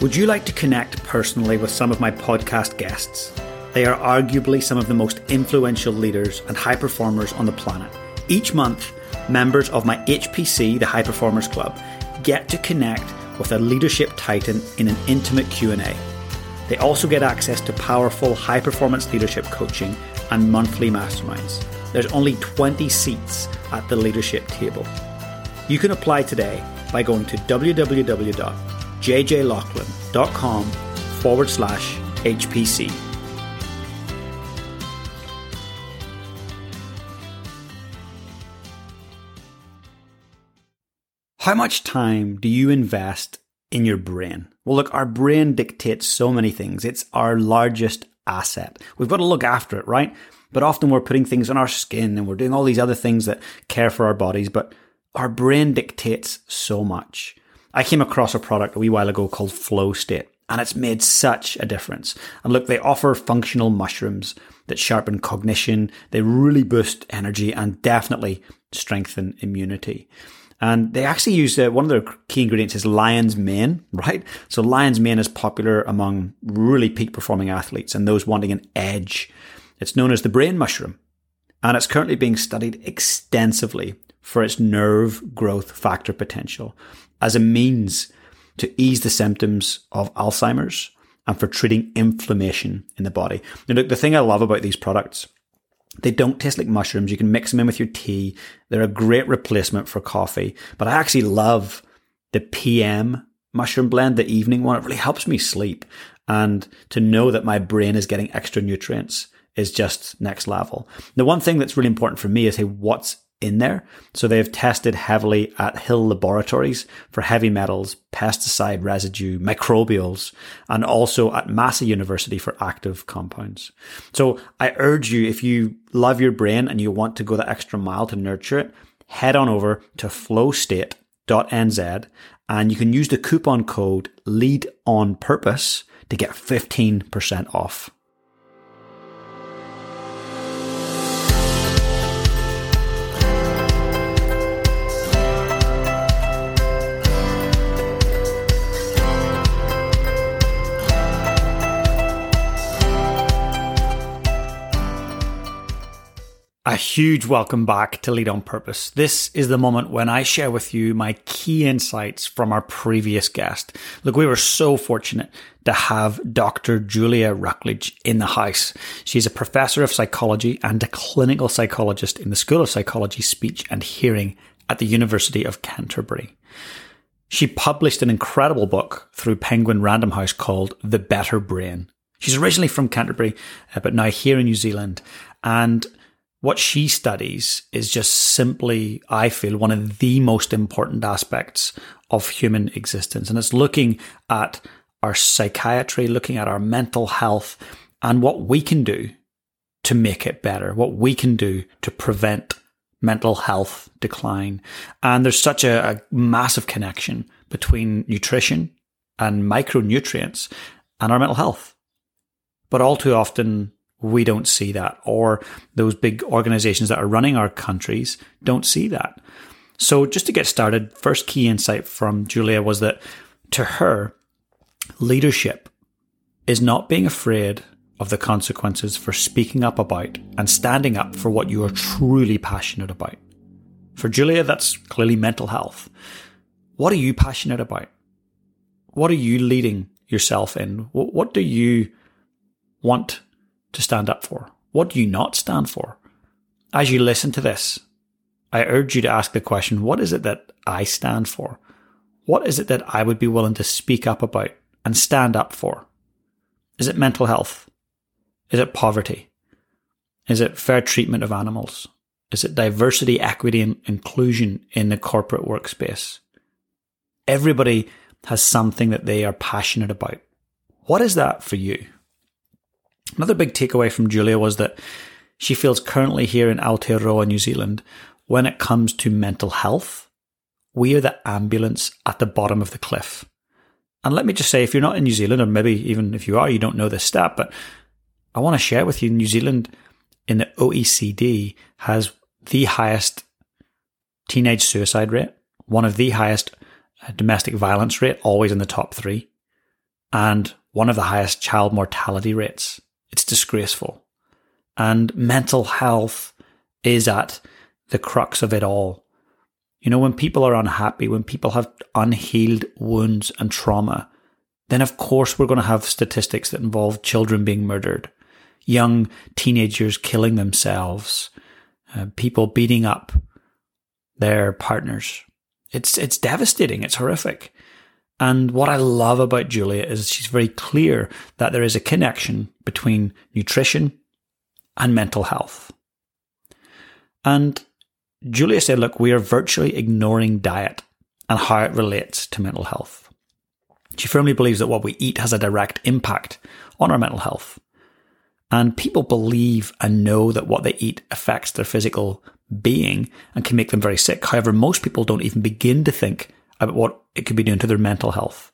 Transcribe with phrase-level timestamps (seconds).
[0.00, 3.38] Would you like to connect personally with some of my podcast guests?
[3.74, 7.92] They are arguably some of the most influential leaders and high performers on the planet.
[8.26, 8.94] Each month,
[9.28, 11.78] members of my HPC, the High Performers Club,
[12.22, 13.04] get to connect
[13.38, 15.94] with a leadership titan in an intimate Q&A.
[16.70, 19.94] They also get access to powerful high performance leadership coaching
[20.30, 21.62] and monthly masterminds.
[21.92, 24.86] There's only 20 seats at the leadership table.
[25.68, 27.36] You can apply today by going to
[29.00, 30.64] www.jjlaughlin.com
[31.20, 32.90] forward slash HPC.
[41.38, 43.38] How much time do you invest
[43.70, 44.48] in your brain?
[44.64, 46.84] Well, look, our brain dictates so many things.
[46.84, 48.78] It's our largest asset.
[48.98, 50.14] We've got to look after it, right?
[50.52, 53.24] But often we're putting things on our skin and we're doing all these other things
[53.26, 54.74] that care for our bodies, but
[55.14, 57.36] our brain dictates so much.
[57.72, 61.02] I came across a product a wee while ago called Flow State, and it's made
[61.02, 62.16] such a difference.
[62.42, 64.34] And look, they offer functional mushrooms
[64.66, 70.08] that sharpen cognition, they really boost energy, and definitely strengthen immunity.
[70.60, 74.22] And they actually use uh, one of their key ingredients is lion's mane, right?
[74.48, 79.30] So lion's mane is popular among really peak performing athletes and those wanting an edge.
[79.78, 80.98] It's known as the brain mushroom,
[81.62, 86.76] and it's currently being studied extensively for its nerve growth factor potential
[87.20, 88.12] as a means
[88.58, 90.90] to ease the symptoms of Alzheimer's
[91.26, 93.42] and for treating inflammation in the body.
[93.68, 95.26] Now, look, the thing I love about these products
[96.02, 97.10] they don't taste like mushrooms.
[97.10, 98.36] You can mix them in with your tea.
[98.68, 100.54] They're a great replacement for coffee.
[100.78, 101.82] But I actually love
[102.32, 104.76] the PM mushroom blend, the evening one.
[104.76, 105.84] It really helps me sleep.
[106.28, 109.26] And to know that my brain is getting extra nutrients
[109.56, 110.88] is just next level.
[111.16, 113.84] The one thing that's really important for me is hey, what's in there.
[114.14, 120.32] So they have tested heavily at Hill Laboratories for heavy metals, pesticide residue, microbials,
[120.68, 123.72] and also at Massey University for active compounds.
[124.12, 127.48] So I urge you, if you love your brain and you want to go the
[127.48, 128.74] extra mile to nurture it,
[129.06, 132.06] head on over to flowstate.nz
[132.48, 137.90] and you can use the coupon code lead on purpose to get 15% off.
[156.80, 158.88] Huge welcome back to Lead on Purpose.
[158.90, 163.28] This is the moment when I share with you my key insights from our previous
[163.28, 163.76] guest.
[164.02, 165.30] Look, we were so fortunate
[165.66, 166.78] to have Dr.
[166.78, 168.72] Julia Rucklidge in the house.
[169.04, 173.66] She's a professor of psychology and a clinical psychologist in the School of Psychology, Speech
[173.70, 174.38] and Hearing
[174.70, 176.38] at the University of Canterbury.
[177.28, 181.90] She published an incredible book through Penguin Random House called The Better Brain.
[182.20, 183.36] She's originally from Canterbury,
[183.76, 185.02] uh, but now here in New Zealand.
[185.44, 185.86] And
[186.40, 191.72] what she studies is just simply, I feel, one of the most important aspects
[192.10, 193.28] of human existence.
[193.28, 194.60] And it's looking at
[195.02, 197.58] our psychiatry, looking at our mental health,
[198.02, 199.10] and what we can do
[199.84, 202.54] to make it better, what we can do to prevent
[203.02, 204.60] mental health decline.
[205.02, 208.70] And there's such a, a massive connection between nutrition
[209.18, 210.50] and micronutrients
[211.00, 211.74] and our mental health.
[212.70, 213.72] But all too often,
[214.02, 215.42] we don't see that, or
[215.74, 219.20] those big organizations that are running our countries don't see that.
[219.78, 223.00] So, just to get started, first key insight from Julia was that
[223.52, 224.14] to her,
[224.98, 225.68] leadership
[226.46, 227.62] is not being afraid
[227.98, 232.38] of the consequences for speaking up about and standing up for what you are truly
[232.38, 233.16] passionate about.
[233.94, 235.90] For Julia, that's clearly mental health.
[236.76, 237.88] What are you passionate about?
[238.94, 240.88] What are you leading yourself in?
[240.92, 241.90] What do you
[242.82, 243.20] want
[243.72, 244.50] to stand up for?
[244.72, 245.98] What do you not stand for?
[246.72, 247.80] As you listen to this,
[248.52, 251.58] I urge you to ask the question what is it that I stand for?
[252.24, 254.50] What is it that I would be willing to speak up about
[254.84, 255.86] and stand up for?
[256.78, 257.68] Is it mental health?
[258.50, 259.30] Is it poverty?
[260.28, 261.88] Is it fair treatment of animals?
[262.30, 266.20] Is it diversity, equity, and inclusion in the corporate workspace?
[267.26, 267.88] Everybody
[268.26, 270.20] has something that they are passionate about.
[270.84, 271.86] What is that for you?
[273.16, 274.78] Another big takeaway from Julia was that
[275.38, 277.82] she feels currently here in Aotearoa, New Zealand,
[278.26, 280.08] when it comes to mental health,
[280.74, 283.24] we are the ambulance at the bottom of the cliff.
[284.04, 286.28] And let me just say, if you're not in New Zealand, or maybe even if
[286.28, 287.52] you are, you don't know this stat, but
[288.34, 289.74] I want to share with you New Zealand
[290.28, 292.12] in the OECD has
[292.50, 293.24] the highest
[294.28, 295.30] teenage suicide rate,
[295.66, 296.54] one of the highest
[297.02, 299.28] uh, domestic violence rate, always in the top three.
[300.12, 302.80] and one of the highest child mortality rates.
[303.12, 304.02] It's disgraceful.
[304.76, 306.32] And mental health
[306.82, 307.40] is at
[307.88, 309.04] the crux of it all.
[309.80, 314.08] You know, when people are unhappy, when people have unhealed wounds and trauma,
[314.68, 318.10] then of course we're going to have statistics that involve children being murdered,
[318.64, 321.30] young teenagers killing themselves,
[321.94, 323.12] uh, people beating up
[324.16, 325.24] their partners.
[325.72, 326.82] It's it's devastating.
[326.82, 327.52] It's horrific.
[328.20, 331.08] And what I love about Julia is she's very clear
[331.38, 333.98] that there is a connection between nutrition
[334.76, 335.72] and mental health.
[337.24, 337.64] And
[338.28, 340.82] Julia said, look, we are virtually ignoring diet
[341.30, 343.08] and how it relates to mental health.
[343.96, 346.38] She firmly believes that what we eat has a direct impact
[346.78, 347.58] on our mental health.
[348.50, 352.22] And people believe and know that what they eat affects their physical
[352.60, 354.26] being and can make them very sick.
[354.26, 357.66] However, most people don't even begin to think about what it could be doing to
[357.66, 358.52] their mental health.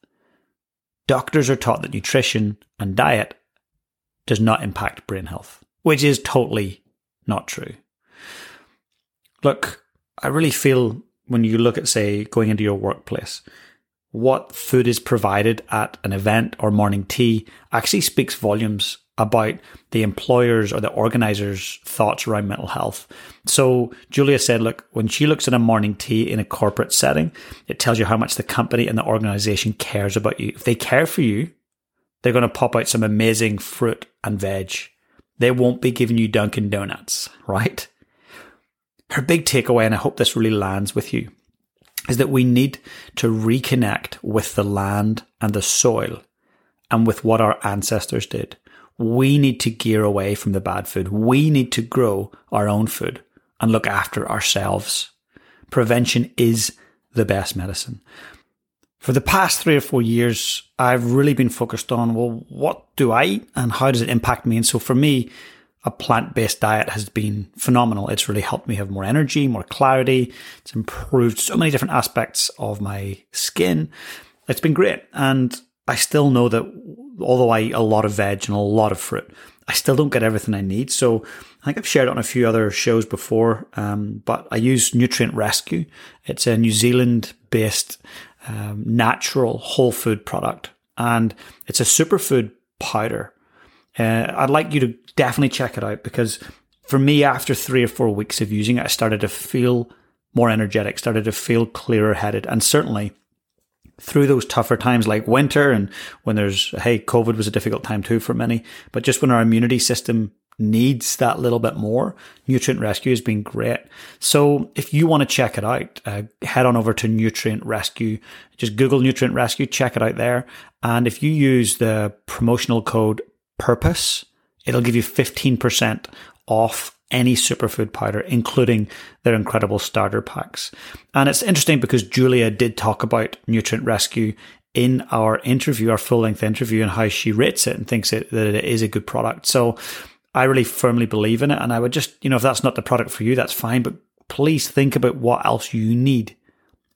[1.07, 3.35] Doctors are taught that nutrition and diet
[4.27, 6.83] does not impact brain health, which is totally
[7.27, 7.75] not true.
[9.43, 9.85] Look,
[10.23, 13.43] I really feel when you look at, say, going into your workplace,
[14.17, 19.57] what food is provided at an event or morning tea actually speaks volumes about
[19.91, 23.07] the employers or the organizers' thoughts around mental health.
[23.45, 27.31] So Julia said, look, when she looks at a morning tea in a corporate setting,
[27.69, 30.49] it tells you how much the company and the organization cares about you.
[30.55, 31.51] If they care for you,
[32.23, 34.73] they're going to pop out some amazing fruit and veg.
[35.37, 37.87] They won't be giving you Dunkin' Donuts, right?
[39.11, 41.31] Her big takeaway, and I hope this really lands with you,
[42.09, 42.79] is that we need
[43.17, 46.23] to reconnect with the land and the soil
[46.91, 48.57] and with what our ancestors did.
[48.99, 51.09] We need to gear away from the bad food.
[51.09, 53.23] We need to grow our own food
[53.61, 55.11] and look after ourselves.
[55.71, 56.77] Prevention is
[57.13, 58.01] the best medicine.
[58.99, 63.13] For the past three or four years, I've really been focused on, well, what do
[63.13, 64.57] I eat and how does it impact me?
[64.57, 65.31] And so for me,
[65.87, 68.09] a plant based diet has been phenomenal.
[68.09, 70.35] It's really helped me have more energy, more clarity.
[70.59, 73.89] It's improved so many different aspects of my skin.
[74.49, 75.05] It's been great.
[75.13, 76.65] And I still know that
[77.21, 79.31] although I eat a lot of veg and a lot of fruit,
[79.69, 80.91] I still don't get everything I need.
[80.91, 81.25] So
[81.63, 84.95] I think I've shared it on a few other shows before, um, but I use
[84.95, 85.87] Nutrient Rescue.
[86.25, 87.99] It's a New Zealand based
[88.49, 91.35] um, natural whole food product and
[91.67, 93.33] it's a superfood powder.
[93.99, 96.39] Uh, I'd like you to definitely check it out because
[96.87, 99.91] for me, after three or four weeks of using it, I started to feel
[100.35, 102.47] more energetic, started to feel clearer headed.
[102.47, 103.13] And certainly
[104.01, 105.91] through those tougher times like winter and
[106.25, 108.63] when there's, hey, COVID was a difficult time too for many,
[108.93, 112.15] but just when our immunity system needs that little bit more,
[112.47, 113.81] Nutrient Rescue has been great.
[114.19, 118.19] So if you want to check it out, uh, head on over to Nutrient Rescue.
[118.57, 120.47] Just Google Nutrient Rescue, check it out there.
[120.83, 123.23] And if you use the promotional code
[123.59, 124.25] PURPOSE,
[124.65, 126.07] it'll give you 15%
[126.47, 128.89] off any superfood powder, including
[129.23, 130.73] their incredible starter packs.
[131.15, 134.35] And it's interesting because Julia did talk about Nutrient Rescue
[134.75, 138.31] in our interview, our full length interview, and how she rates it and thinks it,
[138.31, 139.47] that it is a good product.
[139.47, 139.79] So
[140.35, 141.59] I really firmly believe in it.
[141.61, 143.83] And I would just, you know, if that's not the product for you, that's fine.
[143.83, 143.95] But
[144.29, 146.37] please think about what else you need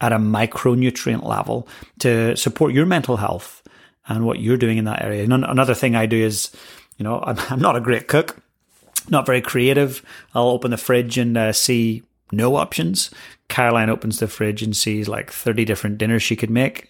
[0.00, 1.68] at a micronutrient level
[2.00, 3.62] to support your mental health
[4.10, 5.22] and what you're doing in that area.
[5.22, 6.50] And another thing I do is,
[6.98, 8.36] you know, I'm, I'm not a great cook,
[9.08, 10.05] not very creative.
[10.34, 12.02] I'll open the fridge and uh, see
[12.32, 13.10] no options.
[13.48, 16.88] Caroline opens the fridge and sees like 30 different dinners she could make.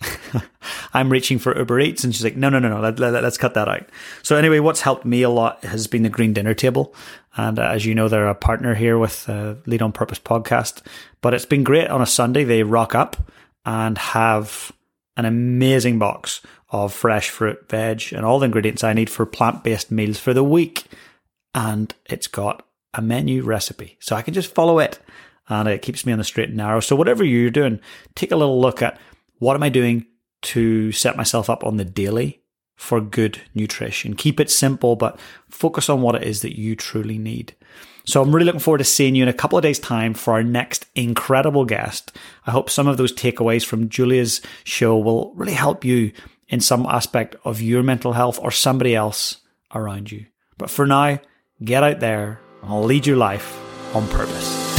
[0.95, 3.39] I'm reaching for Uber Eats and she's like, no, no, no, no, let, us let,
[3.39, 3.89] cut that out.
[4.23, 6.95] So anyway, what's helped me a lot has been the Green Dinner Table.
[7.37, 10.83] And uh, as you know, they're a partner here with uh, Lead on Purpose podcast,
[11.23, 12.45] but it's been great on a Sunday.
[12.45, 13.31] They rock up
[13.65, 14.73] and have
[15.21, 19.63] an amazing box of fresh fruit, veg, and all the ingredients I need for plant
[19.63, 20.87] based meals for the week.
[21.55, 23.99] And it's got a menu recipe.
[24.01, 24.99] So I can just follow it
[25.49, 26.81] and it keeps me on the straight and narrow.
[26.81, 27.81] So whatever you're doing,
[28.15, 28.99] take a little look at
[29.39, 30.07] what am I doing
[30.43, 32.40] to set myself up on the daily
[32.81, 34.15] for good nutrition.
[34.15, 35.21] Keep it simple, but
[35.51, 37.55] focus on what it is that you truly need.
[38.07, 40.33] So I'm really looking forward to seeing you in a couple of days' time for
[40.33, 42.17] our next incredible guest.
[42.47, 46.13] I hope some of those takeaways from Julia's show will really help you
[46.49, 49.43] in some aspect of your mental health or somebody else
[49.75, 50.25] around you.
[50.57, 51.19] But for now,
[51.63, 53.61] get out there and lead your life
[53.95, 54.70] on purpose.